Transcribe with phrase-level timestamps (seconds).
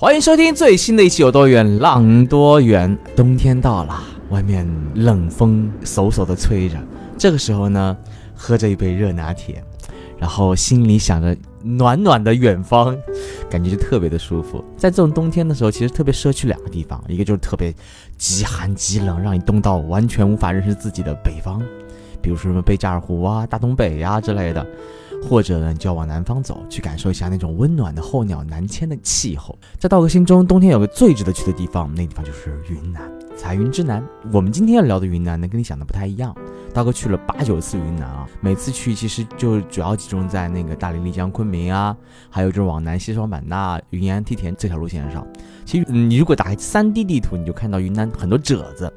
[0.00, 2.96] 欢迎收听最新的一期《有多远浪多远》。
[3.16, 4.00] 冬天到了，
[4.30, 4.64] 外面
[4.94, 6.78] 冷风嗖嗖的吹着，
[7.18, 7.96] 这个时候呢，
[8.32, 9.60] 喝着一杯热拿铁，
[10.16, 12.96] 然后心里想着暖暖的远方，
[13.50, 14.64] 感觉就特别的舒服。
[14.76, 17.74] 在这种冬天的时候，其实特别适合去两个地方，一个就是特别
[18.16, 21.60] 极寒极冷，让你冻到完全无法认识自己的北方，
[22.22, 24.64] 比如说什么贝加尔湖啊、大东北呀、之类的。
[25.22, 29.58] 或者呢，你就要往南方走，去感受一下那种温暖的候鸟南迁的气候。
[29.78, 33.02] 在道哥心中，冬天有个最值得去的地方，那地方就是云南，
[33.36, 34.02] 彩云之南。
[34.32, 36.34] 我们今天要聊的云南呢，跟你想的不太一样。
[36.72, 41.96] 道哥去了八九次云南啊，每次去其实就主要集中在那个大理、丽江、昆明啊，
[42.30, 45.26] 还有就是往南西双版纳、云安、梯田这条路线上。
[45.64, 48.92] 其实你如果打开三 D 地图，你就看到云南很多褶子。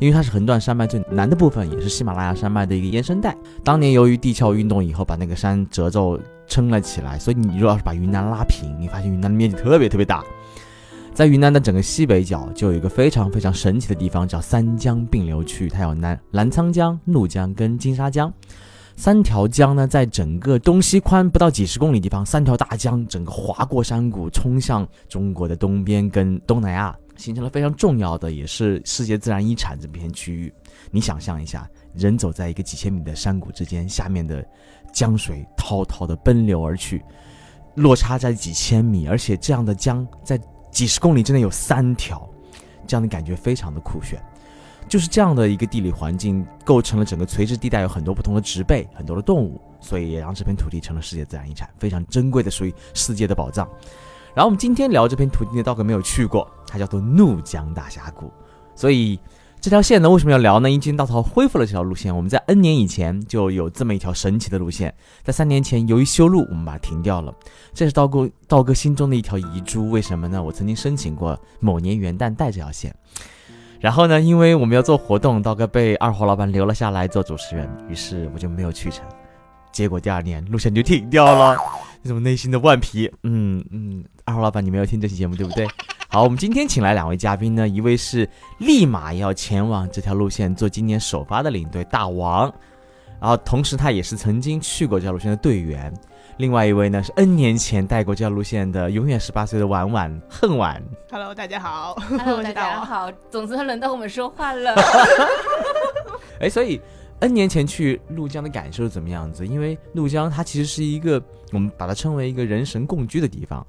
[0.00, 3.36] 因为它是横断山脉最南的部分，也是喜马拉雅山脉的一个延伸带。
[3.62, 10.24] 当年由于地壳运动以后，把那个山褶皱撑了起来，所以你如果要是把云南拉平，你发现云南的面积特别特别大。
[11.12, 15.68] 在云南的整个西北角，就有一个非常非常神奇的地方，叫三江并流区。
[15.68, 18.32] 它有南澜沧江、怒江跟金沙江
[18.96, 26.96] 三条江呢，在整个东西宽不到几十公里地方，三条大江整个划过山谷，冲向中国的东边跟东南亚。
[27.20, 30.52] 形成了非常重要的，也是世界自然遗产这片区域。
[30.90, 34.44] 你想象一下，人走在一个几千米的山谷之间，下面的
[34.92, 37.04] 江水滔滔的奔流而去，
[37.74, 40.40] 落差在几千米，而且这样的江在
[40.72, 42.26] 几十公里之内有三条，
[42.86, 44.18] 这样的感觉非常的酷炫。
[44.88, 53.68] 就是这样的一个地理环境，构成了整个垂直地带有很多不同的植被，很多的动物，所以也让这片土地成了世界自然遗产，非常珍贵的，属于世界的宝藏。
[54.34, 58.30] 然后我们今天聊这片土地呢，道哥没有去过，它叫做怒江大峡谷。
[58.76, 59.18] 所以
[59.60, 60.70] 这条线呢，为什么要聊呢？
[60.70, 62.14] 因为今天稻草恢复了这条路线。
[62.16, 67.34] 我们在 N 年以前就有这么一条神奇的路线，在三年前由于修路，我们把它停掉了。
[67.74, 69.90] 这是道哥道哥心中的一条遗珠。
[69.90, 70.42] 为什么呢？
[70.42, 72.94] 我曾经申请过某年元旦带这条线，
[73.80, 79.04] 然后呢，因为我们要做活动，道哥被二货老板留了下来做主持人，于是我就没有去成。
[79.72, 81.58] 结果第二年路线就停掉了。
[82.02, 85.66] 这种内心的顽皮，嗯嗯，二号老板，你没有听这期节目对不对？
[86.12, 88.28] 好，我们今天请来两位嘉宾呢，一位是
[88.58, 92.52] 立马要前往这条路线做今年首发的领队大王，
[93.20, 95.94] 然后同时他也是曾经去过这条路线的队员，
[96.38, 100.82] 另外一位呢是 N 年前带过这条路线的永远十八岁的婉婉恨婉。
[101.12, 101.94] Hello，大家好。
[101.94, 103.08] Hello，大家好。
[103.30, 104.74] 总算轮到我们说话了。
[106.40, 106.80] 哎，所以。
[107.20, 109.46] N 年前去怒江的感受是怎么样子？
[109.46, 111.22] 因为怒江它其实是一个
[111.52, 113.64] 我们把它称为一个人神共居的地方。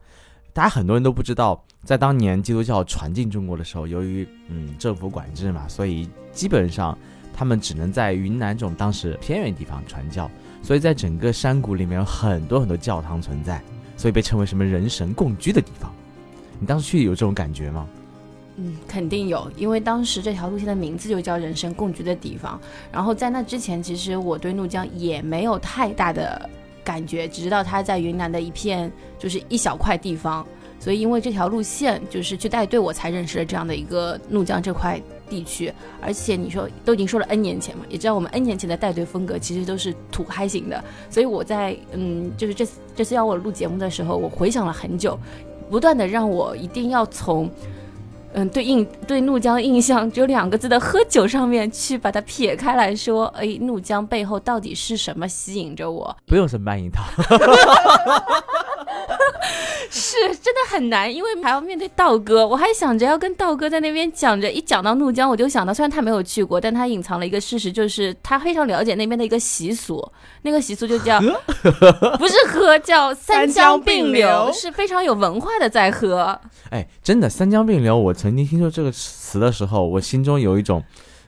[0.54, 6.98] 大家很多人都不知道，在当年基督教传进中国的时候，由于嗯政府管制嘛，所以基本上
[7.34, 10.30] 他们只能在云南这种当时偏远地方传教。
[10.64, 13.60] 所以在整个山谷里面有很多很多教堂存在，
[13.98, 15.92] 所以被称为什么人神共居的地方。
[16.60, 17.88] 你当时去有这种感觉吗？
[18.58, 22.62] 嗯，肯定有，因为当时这条路线的名字就叫人神共居的地方。
[22.92, 26.48] 然后在那之前，其实我对怒江也没有太大的
[26.84, 30.46] 感觉，只知道它在云南的一片就是一小块地方。
[30.80, 35.00] 所以因为这条路线就是去带队，我才认识了这样的一个怒江这块
[35.30, 35.72] 地区。
[36.02, 40.84] 而且你说都已经说了 N 年前嘛，也知道我们 N 年前的带队风格其实都是土嗨型的。
[41.10, 45.20] 所以我在嗯，就是这次这次要我录节目的时候，我回想了很久，
[45.70, 47.50] 不断的让我一定要从。
[48.34, 56.16] 嗯，对印对怒江印象只有两个字的喝酒上面去把它撇开来说，哎，怒江背后到底是什么吸引着我？
[56.26, 57.04] 不用什么半一套。
[59.90, 70.12] 是真的很难，因为还要面对道哥，我还想着要跟道哥在那边讲着，一讲到怒江，我就想到，虽然他没有去过，但他隐藏了一个事实，就是他非常了解那边的一个习俗，
[70.44, 76.40] 那个习俗就叫不是喝，叫三江并流，是非常有文化的在喝。
[76.70, 80.82] 哎，真的三江并流，我曾经听说这个词的时候，我心中有一种，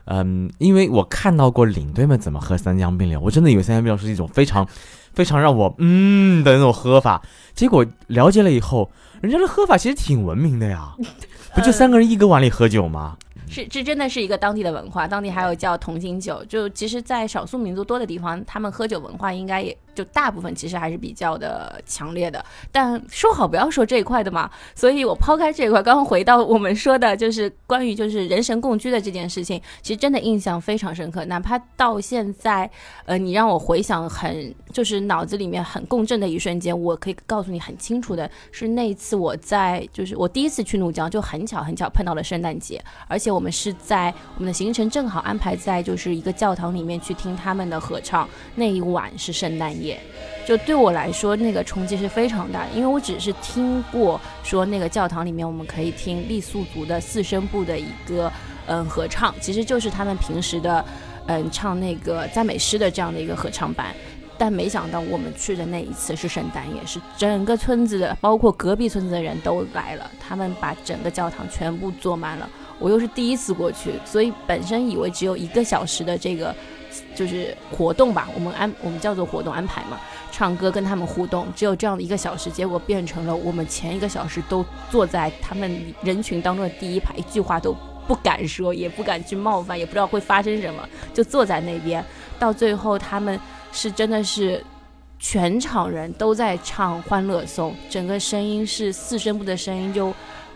[0.06, 4.66] 嗯，因为我看到过领队们怎么喝三江并流，我真的以为三江并流是一种非常。
[5.14, 7.22] 非常让我嗯的那种喝法，
[7.54, 10.94] 结果了解了以后，人家的喝法其实挺文明的呀，
[11.54, 13.18] 不就三个人一个碗里喝酒吗？
[13.50, 32.70] 是，这真的是一个当地的文化，当地还有叫同心酒，就其实，在少数民族多的地方，他们喝酒文化应该也就大部分其实还是比较的强烈的，但说好不要说这一块的嘛，所以我抛开这一块，刚刚回到我们说的，就是关于就是人神共居的这件事情，其实真的印象非常深刻，哪怕到现在，
[33.06, 49.83] 呃，你让我回想很就是脑子里面很共振的一瞬间，我可以告诉你很清楚的是那一次我在就是我第一次去怒江，就很巧很巧碰到了圣诞节，而且我们是在我们的行程正好安排在就是一个教堂里面去听他们的合唱，那一晚是圣诞夜。
[50.46, 58.30] 就对我来说，那个冲击是非常大的，因为我只是听过说那个教堂里面我们可以听傈僳族的四声部的一个
[58.68, 60.84] 嗯合唱，其实就是他们平时的
[61.28, 63.96] 嗯唱那个赞美诗的这样的一个合唱版。
[64.38, 72.50] 但没想到我们去的那一次是圣诞夜，是整个村子的，包括隔壁村子的人都来了，他们把整个教堂全部坐满了。
[72.80, 76.54] 我又是第一次过去，所以本身以为只有一个小时的这个。
[77.16, 80.00] 就是活动吧，我们安我们叫做活动安排嘛，
[80.32, 87.76] 唱歌跟他们互动，只有这样的一个小时，结果变成了我们前一个小时都坐在他们人群当中的第一排，一句话都
[88.08, 92.04] 不敢说，也不敢去冒犯，也不知道会发生什么，就坐在那边。
[92.38, 93.40] 到最后，他们
[93.72, 94.64] 是真的是
[95.20, 100.14] 全场人都在唱欢乐颂，整个声音是四声部的声音就。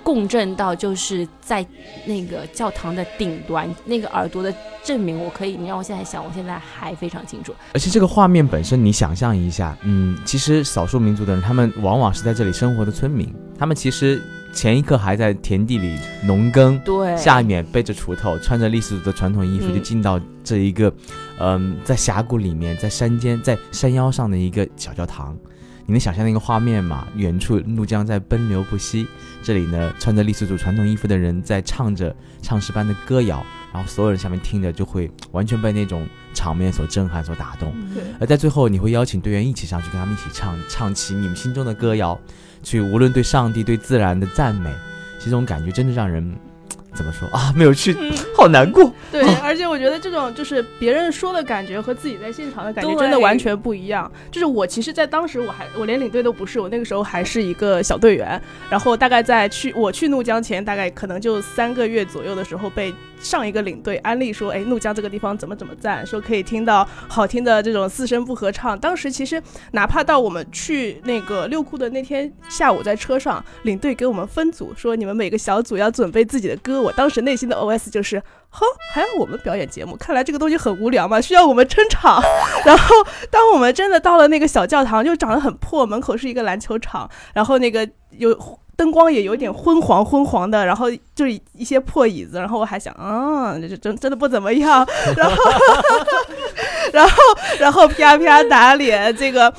[0.08, 1.66] 共振到就是在
[2.06, 7.54] 那个教堂的顶端，那个耳朵的证明，我可以，你让我现在想，我现在还非常清楚。
[7.74, 14.22] 而且这个画面本身，你想象一下，嗯，其实少数民族的人，他们往往是在这里生活的村民，他们其实
[14.54, 20.90] 前一刻还在田地里农耕，对，下面背着锄头，穿着傈僳族的传统衣服，就进到这一个，
[21.38, 25.38] 嗯，在峡谷里面，在山间，在山腰上的一个小教堂。
[25.88, 27.08] 你能想象那个画面吗？
[27.16, 29.08] 远处怒江在奔流不息，
[29.42, 33.42] 这里呢穿着傈僳族传统衣服的人在唱着唱诗般的歌谣，
[33.74, 37.74] 然后所有人下面听着就会完全被那种场面所震撼、所打动。
[38.20, 42.20] 而在最后，你会邀请队员一起上去跟他们一起唱，唱起你们心中的歌谣，
[42.62, 44.70] 去无论对上帝、对自然的赞美，
[45.18, 46.38] 其实这种感觉真的让人。
[46.98, 47.54] 怎么说啊？
[47.56, 47.96] 没有去，
[48.36, 48.92] 好难过。
[49.12, 54.12] 对，而且我觉得这种就是别人说的感觉和自己在现场的感觉真的完全不一样。
[54.32, 58.42] 就是我其实，在当时我还我连领队都不是，我那个时候还是一个小队员。
[58.70, 62.92] 然后大概在去我去怒江前，大概可能就三个月左右的时候被。
[63.20, 68.78] 上一个领队安利说：“哎，怒江这个地方怎么怎么赞，说可以听到好听的这种四声部合唱。
[68.80, 69.42] 当时其实
[69.72, 76.82] 哪怕到我们去那个六库的那天下午，在车上，领队给我们分组，说你们每个小组要准备自己的歌。
[76.82, 79.96] 我当时内心的 OS 就是：呵，还要我们表演节目？
[79.96, 82.22] 看来这个东西很无聊嘛，需要我们撑场。
[82.66, 82.96] 然后
[83.32, 88.38] 当我们真的到了那个小教堂，就长得很破，门口是一个篮球场，然后那个有。”
[88.78, 94.88] 灯光也有点昏黄昏黄的，然后就是一些破椅子，然后我还想，嗯，这真真的不怎么样，
[95.18, 95.36] 然后，
[96.94, 97.16] 然后，
[97.60, 99.54] 然后啪啪打脸，这个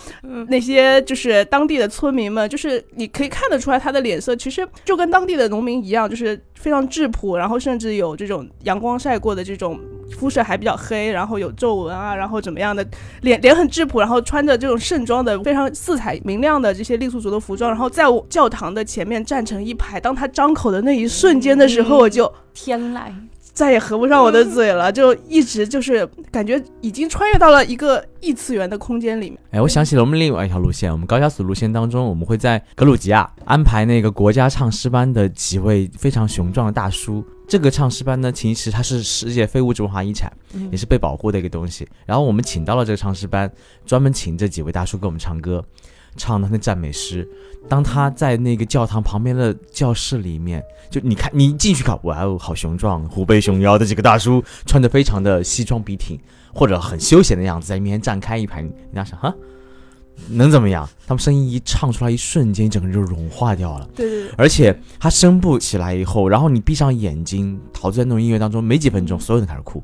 [0.48, 9.78] 那些就是当地的村民们，就是你可以看得出来他的脸色，其实就跟当地的农民一样，就是非常质朴，然后甚至有这种阳光晒过的这种。
[10.18, 12.82] 肤色还比较黑，然后有皱纹啊，然后怎么样的，
[13.20, 20.00] 脸脸很质朴，然后穿着这种盛装的非常色彩明亮的这些傈僳族的服装，然后在教堂的前面站成一排。
[20.00, 23.12] 当他张口的那一瞬间的时候，我就天籁。
[23.58, 29.36] 再也合不上我的嘴了，就一直就是感觉已经穿越到了一个异次元的空间里面。
[29.50, 37.24] 哎，我想起了我们另外一条路线，我们高加索路线当中，我们会在格鲁吉亚安排那个国家唱诗班的几位非常雄壮的大叔。
[37.48, 40.32] 这个唱诗班呢，其实它是世界非物质文化遗产，
[40.70, 41.84] 也是被保护的一个东西。
[42.06, 43.50] 然后我们请到了这个唱诗班，
[43.84, 45.64] 专门请这几位大叔给我们唱歌。
[46.16, 47.28] 唱的那赞美诗，
[47.68, 56.18] 当他在那个教堂旁边的教室里面，就你看，你进去看，哇哦，好雄壮，虎背熊腰的几个大叔，穿着非常的西装笔挺，
[56.52, 59.32] 或者很休闲的样子，在面前站开一排，你家想哈，
[60.28, 60.88] 能怎么样？
[61.06, 63.88] 他们声音一唱出来，一瞬间，整个人就融化掉了。
[63.94, 64.32] 对对对。
[64.36, 69.82] 而且他声部起来以后，然后你闭上眼睛，陶醉在那种音乐当中，没几分钟，所有人开始哭。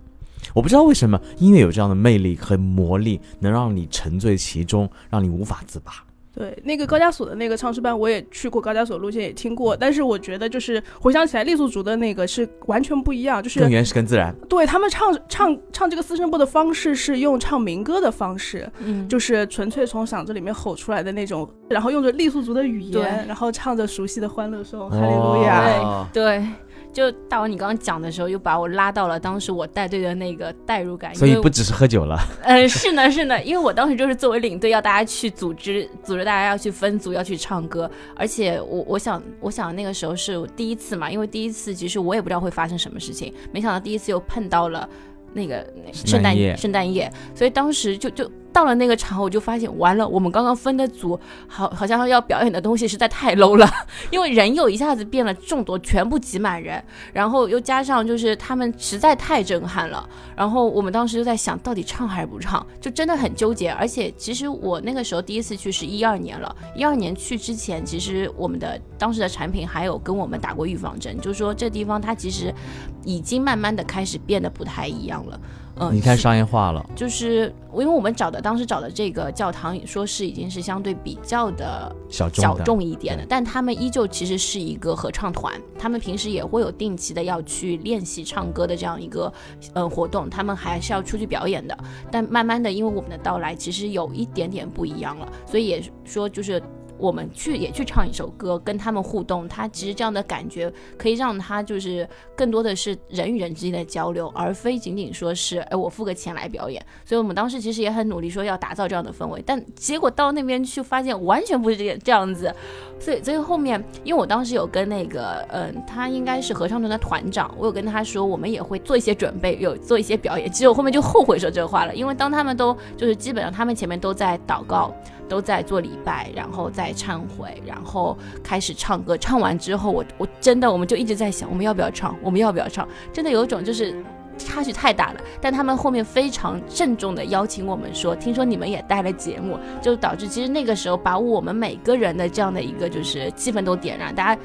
[0.52, 5.92] 我不知道为什么音乐有这样的魅力和魔力，能让你沉醉其中，让你无法自拔。
[6.34, 14.34] 对，那个高加索的那个唱诗班，我也去过高加索路线也听过，但是我觉得就是回想起来，傈僳族的那个是完全不一样，就是更原始、更自然。
[14.48, 26.44] 对他们唱唱唱这个四声部的方式是用唱民歌的方式，嗯，就是纯粹从嗓子里面吼出来的那种，然后用着傈僳族的语言，然后唱着熟悉的欢乐颂，哈利路亚，对。
[26.94, 31.14] 就大王，你刚刚讲的时候，又把我拉到了当时我带队的那个代入感。
[31.14, 32.16] 所以不只是喝酒了。
[32.44, 37.90] 嗯， 是呢，是呢，因为我当时就是作为领队，要大家去组织，组织大家要去分组，要去唱歌。
[38.14, 44.88] 而且我我想，我想那个时候是第一次嘛，因为第一次其实我也不知道会发生什么事情，没想到第一次又碰到了
[45.32, 48.30] 那个圣诞夜，圣诞夜，所以当时就就。
[48.54, 51.18] 到了那个场，我就发现完了，我们刚刚分的组
[51.48, 53.68] 好好像要表演的东西实在太 low 了，
[54.12, 56.82] 因为人又一下子变了众多，全部挤满人，
[57.12, 63.72] 然后又加上就是他们实在太震撼了，然后我们当时就在想到底唱还是不唱，就真的很纠结。
[63.72, 72.54] 而且其实我那个时候第一次去是一二年了，一二年去之前，其实我们的当时的产品还有跟我们打过预防针，就是说这地方它其实
[73.02, 75.40] 已经慢慢的开始变得不太一样了。
[75.76, 89.32] 嗯，你看商业化了，就是因为我们找的当时找的这个教堂，说是已经是相对比较的小众小众一点的，但他们依旧其实是一个合唱团，他们平时也会有定期的要去练习唱歌的这样一个
[89.72, 91.76] 呃活动，他们还是要出去表演的。
[92.10, 96.62] 但慢慢的，因为我们的到来，其实有一点点不一样了，所以也说就是。
[96.98, 106.84] 我们去也去唱一首歌，跟他们互动，他其实这样的感觉可以让他就是更多的是人与人之间的交流，而非仅仅说是哎我付个钱来表演。
[107.04, 112.54] 所以我们当时其实也很努力说要打造这样的氛围，但结果到那边去发现完全不是这这样子。
[113.00, 120.50] 所以所以后面，因为我当时有跟那个嗯，他应该是合唱团的团长，我有跟他说我们也会做一些准备，有做一些表演。
[120.50, 124.94] 其实我后面就后悔说这话了，因为当他们都就是基本上他们前面都在祷告。
[125.28, 129.16] 都在做礼拜，然后再忏悔，然后开始唱歌。
[129.16, 132.16] 唱完之后，我我真的我们就一直在想，我们要不要唱？
[132.22, 132.88] 我们要不要唱？
[133.12, 134.02] 真的有一种就是
[134.36, 135.20] 差距太大了。
[135.40, 144.40] 但他们后面非常郑重的邀请我们说，听说你们也带了节目，就导致其实那个时候把我们每个人的这样的一个就是气氛都点燃，大家。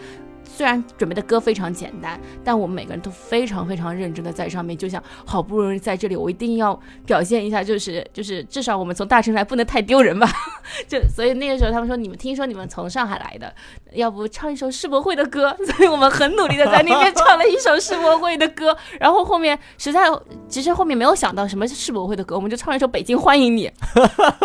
[0.52, 10.28] 虽然准备的歌非常简单，但我们每个人都非常非常认真的在上面，就想好不容易在这里，我一定要表现一下，就是就是至少我们从大城来不能太丢人吧。
[10.88, 13.54] 就所以那个时候他们说你们听说你们从上海来的，
[13.94, 15.56] 要不唱一首世博会的歌？
[15.66, 18.76] 所以我们很努力的在那边唱了一首世博会的歌。
[19.00, 20.02] 然后后面实在
[20.48, 23.70] 其实后面没有想到什么是世博会的歌，我们就唱了一首《北京欢迎你》，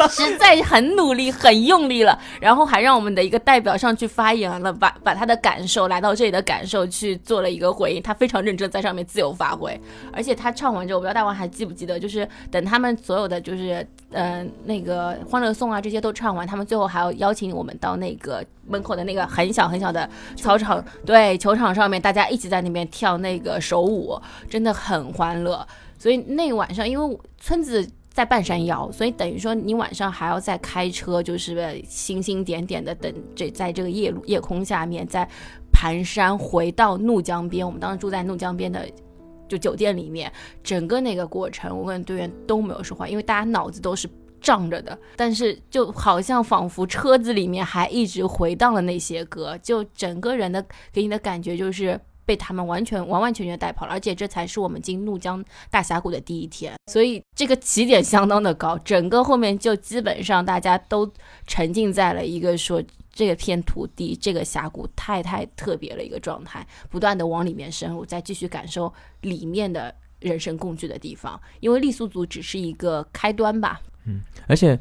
[0.11, 2.19] 实在很努力很用力了。
[2.41, 5.85] 然后还让我们的一个代表上去发言了，把把他的感受。
[5.89, 9.79] 来到这里的感受去做了一个回应，他非常认真在上面自由发挥，
[10.13, 24.18] 而且他唱完之后，我不知道大王还记不记得，就是等他们所有的就是呃那个欢乐颂啊这些都唱完，他们最后还要邀请我们到那个门口的那个很小很小的操场，对球场上面，大家一起在那边跳那个手舞，
[24.49, 25.66] 真的很欢乐。
[25.99, 27.87] 所以那晚上，因为村子。
[28.14, 35.28] 在半山腰，所以等于说你晚上还要再开车，就是星星点点的等这在这个夜夜空下面，在
[35.73, 37.66] 盘山回到怒江边。
[37.66, 38.88] 我们当时住在怒江边的
[39.49, 40.33] 就酒店里面，
[40.63, 44.09] 整个那个过程，我跟队员都没有说话，因为大家脑子都是
[44.41, 44.99] 胀着的。
[45.17, 52.01] 但是就好像仿佛车子里面还一直回荡了那些歌，就整个人的给你的感觉就是。
[52.27, 61.07] 被他们完全完完全全带跑了，而且这才是我们进怒江大峡谷的第一天，所以这个起点相当的高，整个后面就基本上大家都
[61.47, 62.83] 沉浸在了一个说
[63.14, 68.92] 这个片土地、这个峡谷太太特别的一个状态，不断的往里面深入，再继续感受
[69.23, 73.80] 里面的人生共聚的地方，因为傈僳族只是一个开端吧。
[74.06, 74.78] 嗯，而且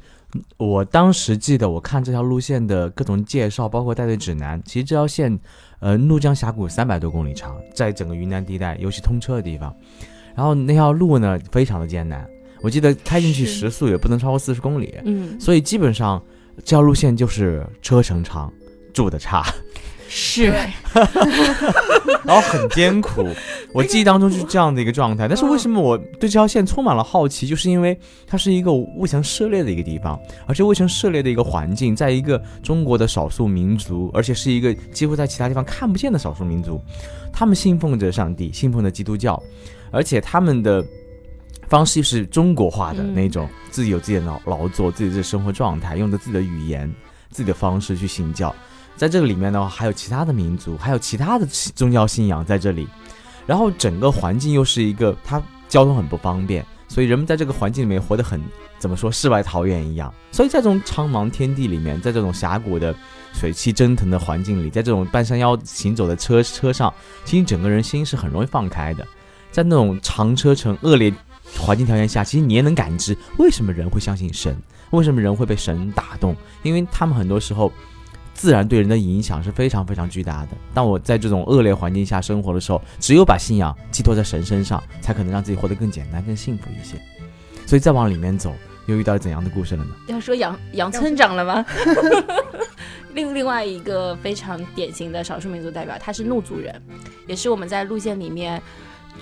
[0.58, 5.40] 我当时记得我看这条路线的各种介绍，包括带队指南，其实这条线。
[5.80, 9.76] 呃，怒江峡谷三百多公里长，在整个云南地带尤其通车的地方，
[10.34, 12.26] 然后那条路呢非常的艰难，
[12.62, 16.24] 我记得开进去时速也不能超过四十公里，嗯，所以基本上
[16.58, 18.52] 这条路线就是车程长，
[18.94, 19.44] 住的差。
[20.16, 20.54] 是，
[22.24, 23.28] 然后很艰苦，
[23.74, 25.28] 我记忆当中就是这样的一个状态。
[25.28, 27.48] 但是为什么我对这条线充满了好奇？
[27.48, 36.80] 就是因为它是一个未曾涉猎的一个地方，而且未曾涉猎的一个环境，在一个中国的少数民族，而且是一个几乎在其他地方看不见的少数民族，
[37.32, 39.42] 他们信奉着上帝，信奉着基督教，
[39.90, 40.86] 而且他们的
[41.74, 46.88] 方式是中国化的那种，自己有自己的劳劳作，自己的生活状态，用着自己的语言、
[47.32, 48.56] 自己的方式去信教。
[48.96, 52.88] 在这个里面呢，还有其他的民族，还有其他的宗教信仰在这里，
[53.48, 58.40] 然后整个环境又是一个，它交通很不方便，所以人们在这个环境里面活得很
[58.78, 60.14] 怎么说世外桃源一样。
[60.32, 62.96] 所以在这种苍茫天地里面，在这种峡谷的
[63.34, 66.94] 水汽蒸腾的环境里，在这种半山腰行走的车车上，
[67.26, 69.04] 其实整个人心是很容易放开的。
[69.52, 71.12] 在那种长车程、恶劣
[71.60, 74.56] 环境条件下，其实你也能感知为什么人会相信神，
[74.92, 77.72] 为什么人会被神打动，因为他们很多时候。
[78.36, 80.50] 自然对人的影响是非常非常巨大的。
[80.74, 87.00] 当我在这种恶劣环境下生活的时候，只有把信仰寄托在神身上，才可能让自己活得更简单、更幸福一些。
[87.68, 88.52] 所以再往里面走，
[88.88, 89.92] 又遇到怎样的故事了呢？
[90.08, 91.64] 要说杨杨村长了吗？
[93.14, 96.82] 另另外一个非常典型的少数民族代表，他是怒族人，
[97.28, 98.60] 也是我们在路线里面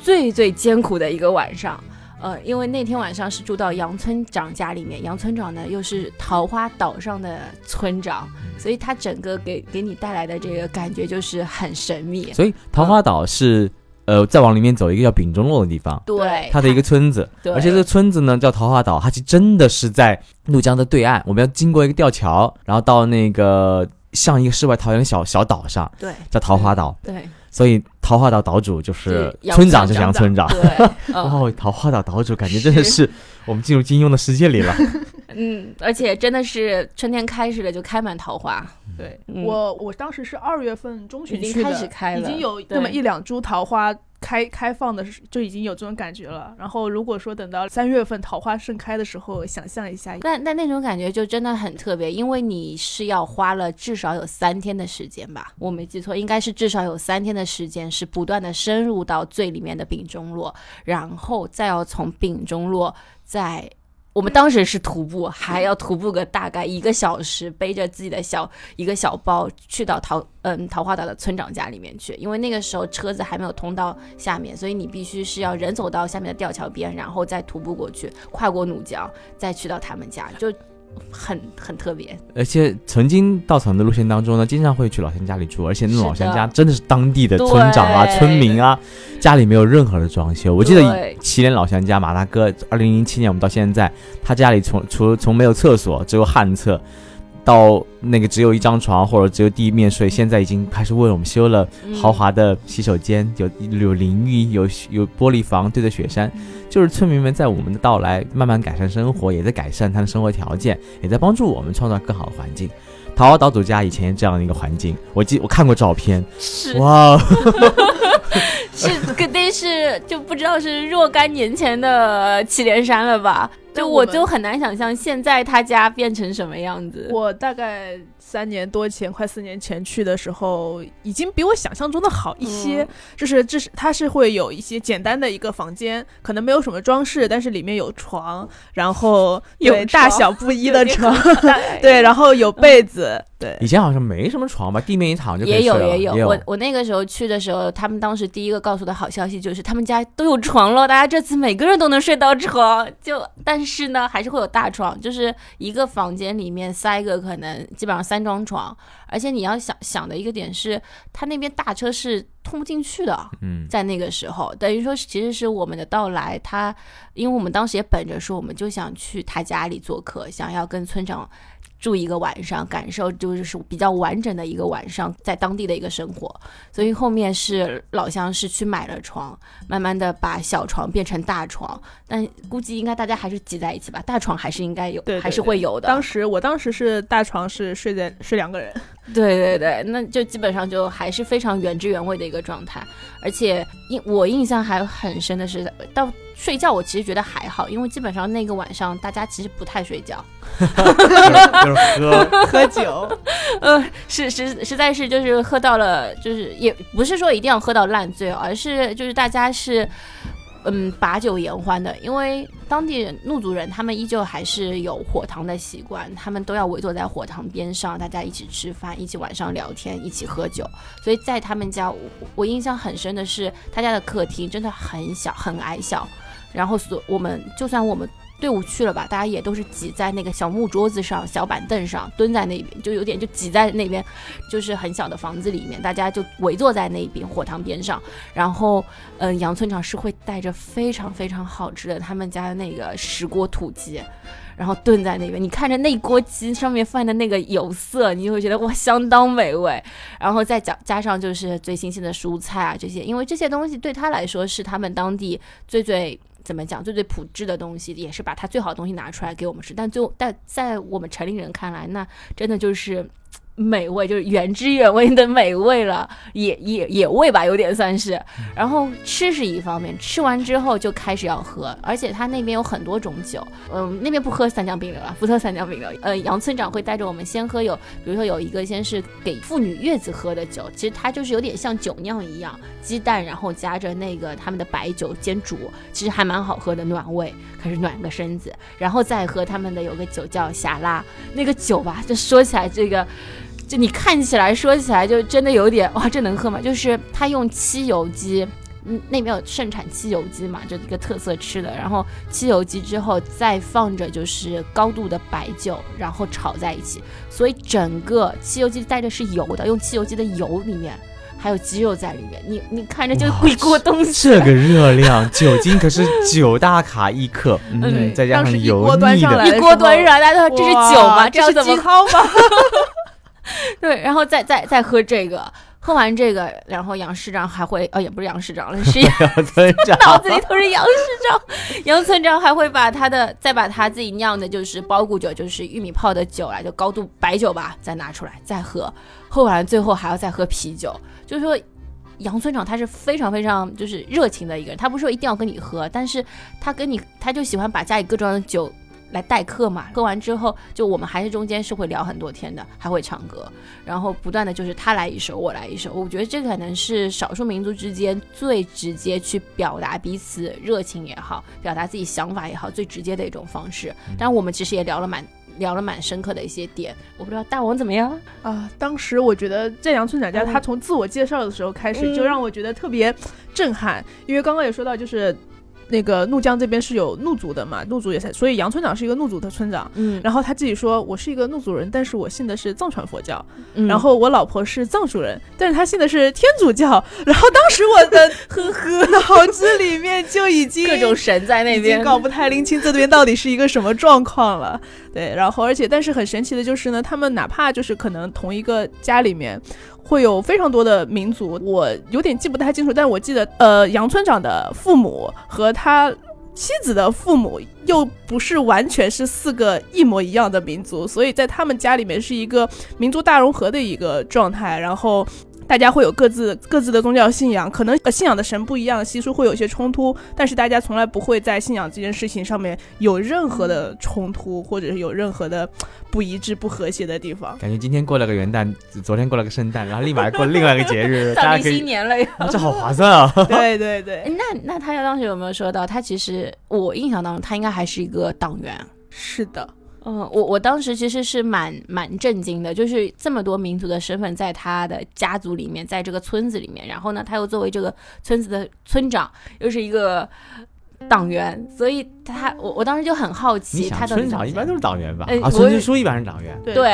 [0.01, 1.77] 最最艰苦的一个晚上。
[2.21, 12.31] 呃，因为那天晚上是住到杨村长家里面，杨村长呢又是桃花岛上的村长，所以他整个给给你带来的这个感觉就是很神秘。
[12.31, 13.69] 所以桃花岛是
[14.05, 30.47] 呃再往里面走一个叫丙中洛的地方，对，它的一个村子，对而且这个村子呢叫桃花岛，它其实真的是在怒江的对岸，我们要经过一个吊桥，然后到那个像一个世外桃源的小小岛上，对叫桃花岛，对所以桃花岛岛主就是村长，就是杨村长。
[30.47, 31.15] 对， 嗯。
[31.15, 33.07] 哦，桃花岛岛主感觉真的是。
[33.45, 34.71] 我们进入金庸的世界里了。
[35.35, 38.63] 嗯，而且真的是春天开始了就开满桃花，
[38.95, 42.21] 对、嗯我，我当时是二月份中旬已经，开始开了。
[42.21, 43.91] 已经有那么一两株桃花
[44.21, 46.55] 开开放的，就已经有这种感觉了。
[46.57, 60.53] 然后如果说等到三月份桃花盛开的时候，想象一下，那那那种感觉就真的很特别，因为你是要花了至少有三天的时间吧，我没记错，应该是至少有三天的时间，是不断的深入到最里面的丙中洛，
[60.85, 63.69] 然后再要从丙中洛再。
[64.13, 80.51] 我们当时是徒步，还要徒步个大概一个小时，背着自己的小一个小包去到桃嗯桃花岛的村长家里面去，因为那个时候车子还没有通到下面，所以你必须是要人走到下面的吊桥边，然后再徒步过去，跨过怒江，再去到他们家，就
[81.09, 82.17] 很很特别。
[82.35, 88.79] 而且曾经稻草人的路线当中呢，经常会去老乡家里住，而且那种老乡家真的是当地的村长啊、村民啊，
[89.19, 90.53] 家里没有任何的装修。
[90.53, 93.91] 我记得对祁连老乡家马大哥，二零零七年我们到现在，
[94.23, 96.81] 他家里从除从没有厕所，只有旱厕。
[97.43, 106.31] 到那个只有一张床或者只有地面睡，现在已经开始为我们修了嗯豪华的洗手间，有有淋浴，有有玻璃房对着雪山，
[106.69, 112.69] 就是村民们在我们的到来慢慢改善生活，也在改善他的生活条件，也在帮助我们创造更好的环境。
[113.15, 117.17] 桃花岛主家以前这样的一个环境，我记我看过照片， 是哇，
[118.73, 123.49] 是肯定是就不知道是若干年前的祁连山了吧？
[123.73, 127.07] 就我就很难想象现在他家变成什么样子。
[127.11, 132.83] 我大概三年多前，快四年前去的时候，已经比我想象中的好一些。
[132.83, 143.57] 嗯就是这是它是会有一些简单的一个房间，可能没有什么装饰，但是里面有床，然后有大小不一的床， 对对，然后有被子，对。
[143.59, 152.87] 以前好像没什么床吧，地面一躺就也有也有，我我那个时候去的时候，他们当时第一个告诉的好消息就是他们家都有床了，大家这次每个人都能睡到床。
[153.01, 158.75] 就但是呢，还是会有大床，就是一个房间里面塞个可能基本上三张床，
[159.07, 163.29] 而且你要想想的一个点是，他那边大车是通不进去的。
[163.41, 166.73] 嗯，在那个时候，等于说是其实是我们的到来，他
[167.13, 171.27] 因为我们当时也本着说，我们就想去他家里做客，想要跟村长
[171.81, 176.33] 住一个晚上，感受就是比较完整的一个晚上在当地的一个生活。
[176.71, 185.87] 所以后面是老乡是去买了床，慢慢的把小床变成大床，但估计应该大家还是挤在一起吧，大床还是应该有，对对还是会有的。
[185.87, 188.71] 当时我当时是大床是睡在睡两个人，
[189.13, 192.81] 对对对，那就基本上就还是非常原汁原味的一个状态，
[193.21, 200.23] 而且印我印象还很深的是，到睡觉我其实觉得还好，因为基本上那个晚上大家其实不太睡觉，
[200.59, 203.19] 就是喝，喝酒，
[203.61, 209.87] 呃，是实实在是就是喝到了，就是也不是说一定要喝到烂醉，而是就是大家是。
[210.65, 220.63] 嗯，把酒言欢的，因为当地人怒族人他们依旧还是有火塘的习惯，他们都要围坐在火塘边上，大家一起吃饭，一起晚上聊天，一起喝酒。
[221.03, 221.97] 所以在他们家，我
[222.35, 226.07] 我印象很深的是，他家的客厅真的很小，很矮小。
[226.53, 228.07] 然后所我们就算我们
[228.41, 234.03] 队伍去了吧，大家也都是挤在那个小木桌子上、小板凳上，蹲在那边，就有点就挤在那边，
[234.49, 238.01] 就是很小的房子里面，大家就围坐在那边火塘边上。
[238.33, 238.83] 然后，
[239.19, 244.01] 嗯、杨村长是会带着非常非常好吃的他们家的那个石锅土鸡。
[244.57, 249.81] 然后炖在那边，你看着那锅鸡上面放的那个油色，你就会觉得哇，相当美味。
[250.19, 259.73] 然后再加加上就是最新鲜的蔬菜啊这些，因为这些东西对他来说是他们当地最最怎么讲最最朴质的东西，也是把他最好的东西拿出来给我们吃。
[259.73, 263.09] 但最后但在我们城里人看来，那真的就是。
[263.55, 268.19] 美味就是原汁原味的美味了，野野野味吧，有点算是。
[268.55, 275.91] 然后吃是一方面，吃完之后就开始要喝，而且他那边有很多种酒，嗯，那边不喝三江冰流了，不喝三江冰流。
[276.01, 293.05] 呃，杨村长会带着我们先喝有，比如说有一个先是给妇女月子喝的酒，其实它就是有点像酒酿一样，鸡蛋然后加着那个他们的白酒煎煮，其实还蛮好喝的，暖胃，开始暖个身子，然后再喝他们的有个酒叫霞拉，那个酒吧，就说起来这个。
[293.71, 296.59] 就你看起来说起来就真的有点哇，这能喝吗？
[296.59, 298.45] 就是他用漆油鸡
[298.83, 301.73] 嗯，那边有盛产汽油鸡嘛，就一个特色吃的。
[301.77, 310.93] 然后汽油鸡之后再放着就是高度的白酒，然后炒在一起，所以整个汽油鸡带着是油的，用汽油鸡的油里面
[311.37, 314.11] 还有鸡肉在里面，你你看着就一锅东西。
[314.11, 321.29] 这个热量，酒精可是九大卡一克，嗯，再加上油腻的，一锅端上来，大家说这是酒吗？
[321.29, 322.19] 这是鸡汤吗？
[323.81, 325.51] 对，然后再再再喝这个。
[325.83, 330.91] 喝完这个，然后杨市长还会，哦，也不是杨市长了，是 杨村长， 脑子里都是杨市
[331.27, 331.41] 长。
[331.85, 338.93] 杨村长还会把他的，再把他自己酿的，就是包谷酒，就是玉米泡的酒啊，就高度白酒吧，再拿出来再喝。
[339.27, 341.57] 喝完最后还要再喝啤酒，就是说
[342.19, 346.23] 杨村长他是非常非常就是热情的一个人，他不是说一定要跟你喝，但是
[346.59, 348.71] 他跟你他就喜欢把家里各种的酒。
[349.11, 353.51] 来代客嘛，喝完之后，就我们还是中间是会聊很多天的，还会唱歌，
[353.85, 355.93] 然后不断的就是他来一首，我来一首。
[355.93, 363.93] 我觉得这可能是少数民族之间最直接去表达彼此热情也好，表达自己想法也好，最直接的一种方式。
[364.17, 365.25] 当然，我们其实也聊了蛮
[365.57, 366.95] 聊了蛮深刻的一些点。
[367.17, 368.71] 我不知道大王怎么样啊？
[368.77, 373.13] 当时我觉得在杨村长家，他从自我介绍的时候开始，就让我觉得特别
[373.53, 375.35] 震撼，因为刚刚也说到就是。
[375.91, 379.89] 那个怒江这边是有怒族的嘛，怒族也才，所以杨村长是一个怒族的村长。
[379.95, 383.45] 嗯，然后他自己说，我是一个怒族人，但是我信的是藏传佛教。
[383.75, 387.03] 嗯，然后我老婆是藏族人，但是他信的是天主教。
[387.25, 394.79] 然后当时我的呵呵脑子里面就已经各种神在那边，搞不太拎清这边到底是一个什么状况了。
[395.13, 399.61] 对，然后而且但是很神奇的就是呢，他们哪怕就是可能同一个家里面。
[400.11, 406.11] 会有非常多的民族，我有点记不太清楚，但我记得，呃，杨村长的父母和他
[406.53, 415.25] 妻子的父母又不是完全是四个一模一样的民族，所以在他们家里面是一个民族大融合的一个状态，然后。
[415.71, 425.65] 大家会有各自各自的宗教信仰，可能信仰的神不一样，习俗会有些冲突，但是大家从来不会在信仰这件事情上面有任何的冲突，或者是有任何的
[426.09, 427.57] 不一致、不和谐的地方。
[427.57, 428.69] 感觉今天过了个元旦，
[429.01, 433.31] 昨天过了个圣诞，然后立马过 另外一个节日， 大家可以新年了呀，这好划算啊！
[433.47, 438.77] 对 对对，那那他当时有没有说到，他其实我印象当中，他应该还是一个党员。
[439.09, 439.65] 是的。
[440.03, 450.27] 嗯，我我当时其实是蛮蛮震惊的，就是这么多民族的身份在他的家族里面，在这个村子里面，然后呢，他又作为这个村子的村长，又是一个。
[451.09, 455.25] 党员，所以他我我当时就很好奇，他的村长一般都是党员吧？
[455.41, 456.57] 啊，村支书一般是党员。
[456.63, 456.93] 对对，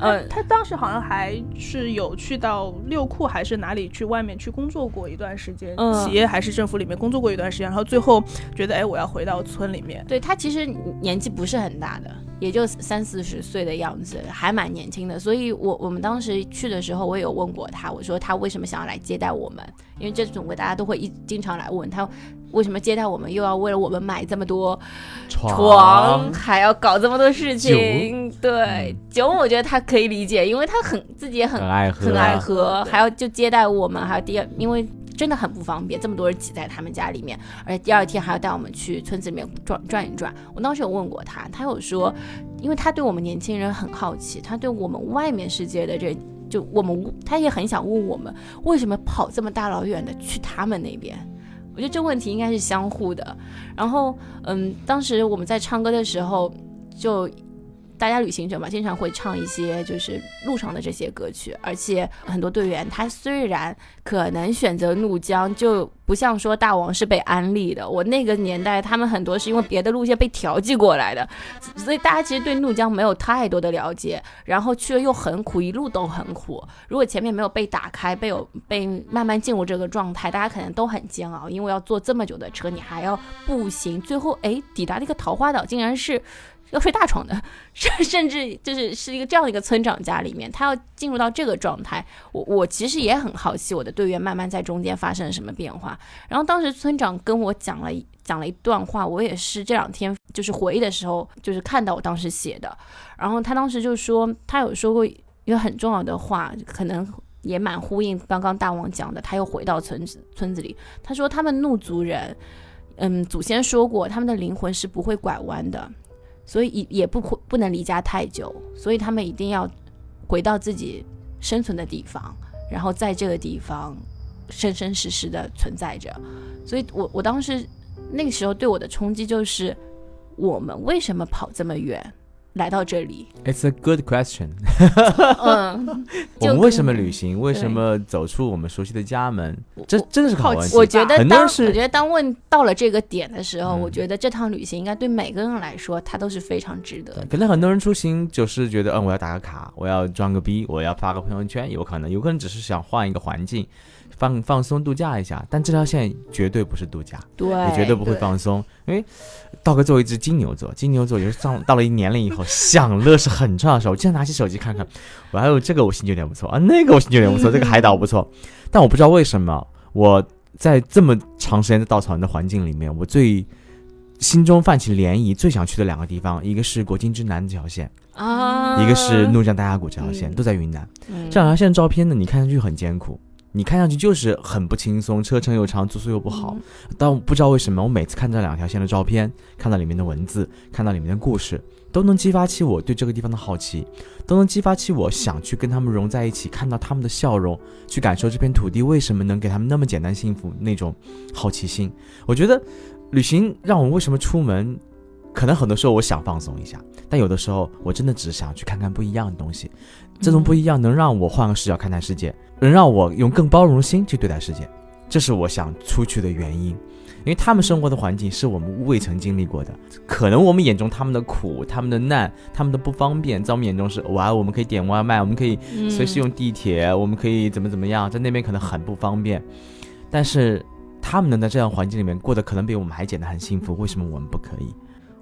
[0.00, 8.22] 嗯，他当时好像还是有去到六库还是哪里去外面去工作过一段时间，企业还是政府里面工作过一段时间，然后最后
[8.54, 10.04] 觉得哎，我要回到村里面。
[10.08, 10.66] 对他其实
[11.00, 15.18] 年纪不是很大的，也就三四十岁的样子，还蛮年轻的。
[15.18, 19.64] 所以我我们当时去的时候，我也有问过他，我说他为什么想要来接待我们？
[19.98, 22.08] 因为这种大家都会一经常来问他。
[22.52, 24.78] 为什么接待我们又要为了我们买这么多
[25.28, 28.30] 床，还要搞这么多事情？
[28.40, 34.86] 对，酒我觉得他可以理解，因为他很自己也很爱喝，很爱喝，还要就接待我们，还有第二，因为
[35.16, 40.34] 真的很不方便，这么多人挤在他们家里面，而且第二天还要带我们去村子里面转转一转。
[40.54, 42.12] 我当时有问过他，他有说，
[42.60, 46.16] 因为他对我们年轻人很好奇，他对我们外面世界的这
[46.50, 48.34] 就我们，他也很想问我们
[48.64, 51.16] 为什么跑这么大老远的去他们那边。
[51.74, 53.36] 我觉得这问题应该是相互的。
[53.76, 56.52] 然后，嗯，当时我们在唱歌的时候，
[56.96, 57.28] 就。
[57.98, 67.88] 大家旅行者嘛，经常会唱一些就是路上的这些歌曲，而且很多队员他虽然可能选择怒江，就不像说大王是被安利的。
[67.88, 71.28] 我那个年代，他们很多是因为别的路线被调剂过来的，
[71.76, 74.20] 所以大家其实对怒江没有太多的了解。
[74.44, 76.60] 然后去了又很苦，一路都很苦。
[76.88, 86.20] 如果前面没有被打开，被有被慢慢进入这个状态，大家可能都很煎熬，因为要坐这么久的车，你还要步行，最后哎抵达那个桃花岛，竟然是。
[86.72, 87.40] 要睡大床的，
[87.74, 95.98] 甚甚至就是是一个这样一个村长家里面，他要进入到这个状态，我我其实也很好奇，我的队员慢慢在中间发生了什么变化。
[96.28, 97.90] 然后当时村长跟我讲了
[98.24, 102.76] 讲了一段话，我也是这两天就是回忆的时候，就是看到我当时写的。
[103.18, 105.14] 然后他当时就说，他有说过一
[105.46, 107.06] 个很重要的话，可能
[107.42, 109.20] 也蛮呼应刚刚大王讲的。
[109.20, 112.34] 他又回到村子村子里，他说他们怒族人，
[112.96, 115.90] 嗯，祖先说过，他们的灵魂是不会拐弯的。
[116.44, 119.68] 所以也也不不能离家太久，所以他们一定要
[120.26, 121.04] 回到自己
[121.40, 122.34] 生存的地方，
[122.70, 123.96] 然后在这个地方
[124.50, 126.14] 生生世世的存在着。
[126.64, 127.66] 所以我我当时
[128.12, 129.76] 那个时候对我的冲击就是，
[130.36, 132.12] 我们为什么跑这么远？
[132.54, 134.50] 来到这里？It's a good question。
[135.42, 136.04] 嗯，
[136.40, 137.40] 我们为什么旅行？
[137.40, 139.56] 为什么走出我们熟悉的家门？
[139.88, 140.76] 这真的是好问题。
[140.76, 147.26] 我觉得当我觉得当问到了这个点的时候，我觉得这趟旅行应该对每个人来说，它都是非常值得。
[147.30, 153.66] 可能很多人出行就是觉得，嗯，我要打个卡，我要装个逼，我要发个朋友圈，有可能，有可能只是想换一个环境。
[154.22, 159.04] 放放松度假一下，但这条线绝对不是度假，对，你绝对不会放松，因为
[159.64, 163.92] 道哥作为一只金牛座，金牛座也是上到了一年龄以后，享乐是很重要的时候。
[163.92, 164.86] 我经常拿起手机看看，
[165.32, 168.30] 我还有这个我心情有点不错啊，那个我心情有点不错， 这个海岛不错，
[168.70, 170.24] 但我不知道为什么我
[170.56, 173.44] 在这么长时间的稻草人的环境里面，我最
[174.20, 180.88] 心中泛起涟漪，最想去的两个地方，一个是国境之南这条线啊，一个是怒江大峡谷这条线，都在云南。
[181.28, 183.18] 这两条线的照片呢，你看上去很艰苦。
[183.54, 186.56] 你看上去就是很不轻松，车程又长，住宿又不好。
[186.96, 191.62] 但不知道为什么，我每次看这两条线的照片，看到里面的文字，看到里面的故事，
[191.92, 193.86] 都能激发起我对这个地方的好奇，
[194.26, 200.94] 都能激发起我想去跟他们融在一起，看到他们的笑容，去感受这片土地为什么能给他们那么简单幸福那种
[201.34, 201.92] 好奇心。
[202.26, 202.60] 我觉得
[203.10, 204.78] 旅行让我为什么出门，
[205.34, 209.70] 可能很多时候我想放松一下，但有的时候我真的只是想去看看不一样的东西。
[210.20, 212.34] 这种不一样能让我换个视角看待世界，
[212.66, 214.68] 能让我用更包容的心去对待世界，
[215.08, 216.76] 这是我想出去的原因。
[217.24, 219.72] 因为他们生活的环境是我们未曾经历过的，
[220.08, 225.56] 可能我们眼中他们的苦、他们的难、他们的不方便，在我们眼中是哇，我们可以点外卖，我们可以
[225.88, 229.40] 随时用地铁，我们可以怎么怎么样，在那边可能很不方便。
[230.10, 230.64] 但是
[231.00, 234.74] 他们能在这样环境里面过得可能比我们还简单、很幸福，为什么我们不可以？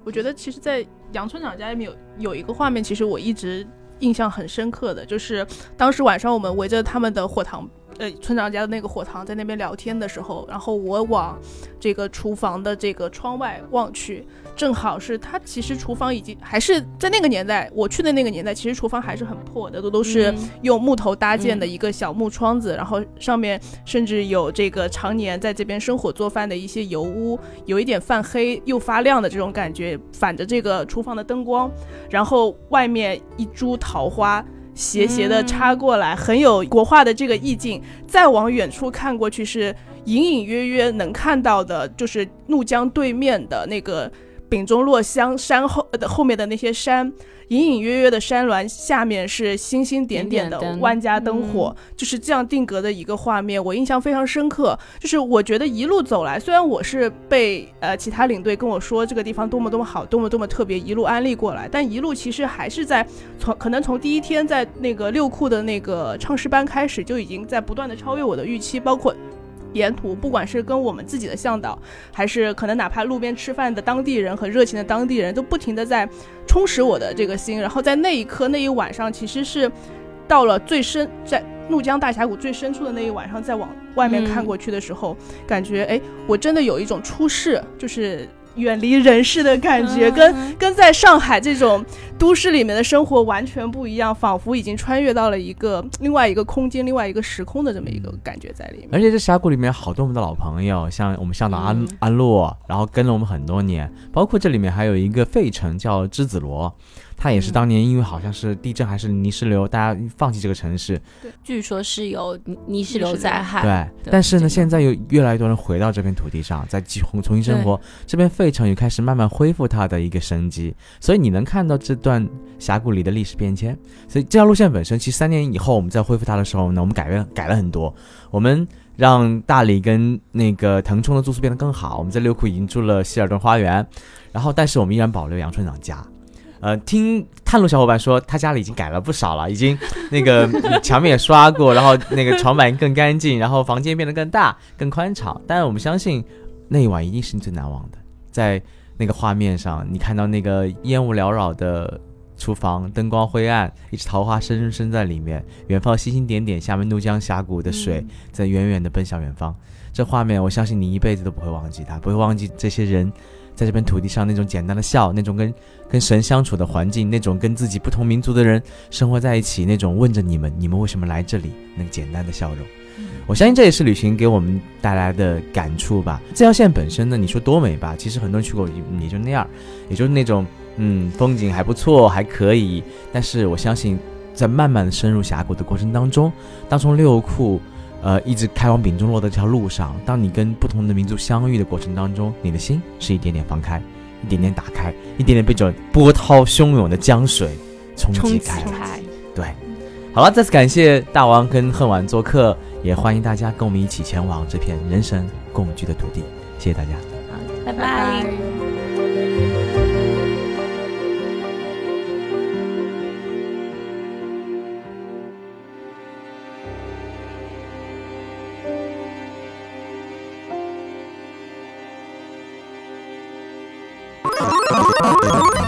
[0.03, 3.67] 我觉得其实，在杨村长家里面有有一个画面，其实我一直。
[4.01, 5.45] 印象很深刻的就是
[5.77, 7.67] 当时晚上我们围着他们的火塘。
[8.01, 11.37] 呃，村长家的那个火塘，在那边聊天的时候，然后我往
[11.79, 15.37] 这个厨房的这个窗外望去，正好是他。
[15.45, 20.33] 其实厨房已经还是在那个年代，我去的那个年代，其实厨房还是很破的，都都是
[20.63, 31.71] 用木头搭建的一个小木窗子，然后上面甚至有这个常年在这边生火做饭的一些油污，有一点泛黑又发亮的这种感觉，反着这个厨房的灯光，
[32.09, 34.43] 然后外面一株桃花。
[34.73, 37.81] 斜斜的插过来，很有国画的这个意境。
[38.07, 44.11] 再往远处看过去，是隐隐约约能看到的，就是怒江对面的那个
[44.51, 47.11] 丙中洛乡山后的后面的那些山。
[47.47, 54.77] 隐隐约约的山峦下面是星星点点的万家灯火，就是这样定格的一个画面，我印象非常深刻。
[55.01, 63.05] 就是我觉得一路走来，虽然我是被呃其他领队跟我说这个地方多么多么好，多么多么特别，一路安利过来，但一路其实还是在
[63.37, 69.13] 从可能从第一天在那个六库的那个唱诗班开始，就已经在不断的超越我的预期，包括。
[69.73, 71.77] 沿途，不管是跟我们自己的向导，
[72.13, 76.07] 还是可能哪怕路边吃饭的当地人和热情的当地人，都不停的在
[76.47, 77.59] 充实我的这个心。
[77.59, 79.71] 然后在那一刻那一晚上，其实是
[80.27, 85.15] 到了最深，在怒江大峡谷最深处的那一晚上，再往外面看过去的时候，
[85.47, 88.27] 感觉哎，我真的有一种出世，就是。
[88.55, 91.83] 远离人世的感觉，跟跟在上海这种
[92.17, 98.89] 都市里面的生活完全不一样，仿佛已经穿越到了一个另外一个空间、另外一个时空的这么一个感觉在里面。
[98.91, 106.73] 而且这峡谷里面好多我们的老朋友，像我们向导安安洛，然后跟了我们很多年，包括这里面还有一个费城叫栀子罗。
[107.21, 110.99] 它也是当年因为好像是地震还是泥石流，大家放弃这个城市。
[111.21, 113.61] 对，据说是有泥石流灾害。
[113.61, 117.79] 对，但是呢，现在有越来越多人回到这片土地上，在重重新生活。
[118.07, 123.77] 这边费城也开始慢慢恢复它的一个生机，所以你能看到这段峡谷里的历史变迁。
[124.07, 127.93] 所以这条路线本身，其实三年以后我们在恢复它的时候呢，我们改变改了很多。
[128.31, 131.99] 我们让大理跟那个腾冲的住宿变得更好。
[131.99, 133.85] 我们在六库已经住了希尔顿花园，
[134.31, 136.03] 然后但是我们依然保留杨村长家。
[136.61, 139.77] 呃，听探路小伙伴说，他家里已经改了不少了，已经
[140.11, 140.47] 那个
[140.81, 145.41] 墙面也刷过，然后那个床板更干净，然后房间变得更大、更宽敞。
[145.47, 146.23] 但是我们相信，
[146.67, 147.97] 那一晚一定是你最难忘的。
[148.29, 148.61] 在
[148.97, 151.99] 那个画面上，你看到那个烟雾缭绕的
[152.37, 159.55] 厨房，灯光灰暗，一只桃花深深深在里面，远方星星点点，下面怒江峡谷的水在远远的奔向远方。
[159.91, 163.11] 这画面，我相信你一辈子都不会忘记它，不会忘记这些人。
[163.61, 165.53] 在这片土地上，那种简单的笑，那种跟
[165.87, 171.51] 跟神相处的环境，那种跟自己不同民族的人生活在一起，那种问着你们，你们为什么来这里？
[171.77, 172.65] 那个简单的笑容，
[173.27, 176.19] 我相信这也是旅行给我们带来的感触吧。
[176.33, 177.95] 这条线本身呢，你说多美吧？
[177.95, 178.67] 其实很多人去过
[178.99, 179.47] 也就那样，
[179.89, 180.43] 也就是那种
[180.77, 182.83] 嗯，风景还不错，还可以。
[183.13, 183.95] 但是我相信，
[184.33, 186.33] 在慢慢的深入峡谷的过程当中，
[186.67, 187.61] 当从六库。
[188.01, 193.81] 呃，一直开往丙中洛的这条路上，当你跟不同的民族相遇的过程当中，你的心是一点点放开，
[194.23, 197.49] 一点点打开，一点点被这波涛汹涌的江水
[197.95, 198.99] 冲击冲击开来。
[199.35, 199.45] 对，
[200.13, 206.21] 好了，再次感谢大王跟恨晚做客，也欢迎大家跟我们一起前往这片人神共居的土地。
[206.57, 206.91] 谢谢大家。
[207.65, 208.50] 拜拜拜。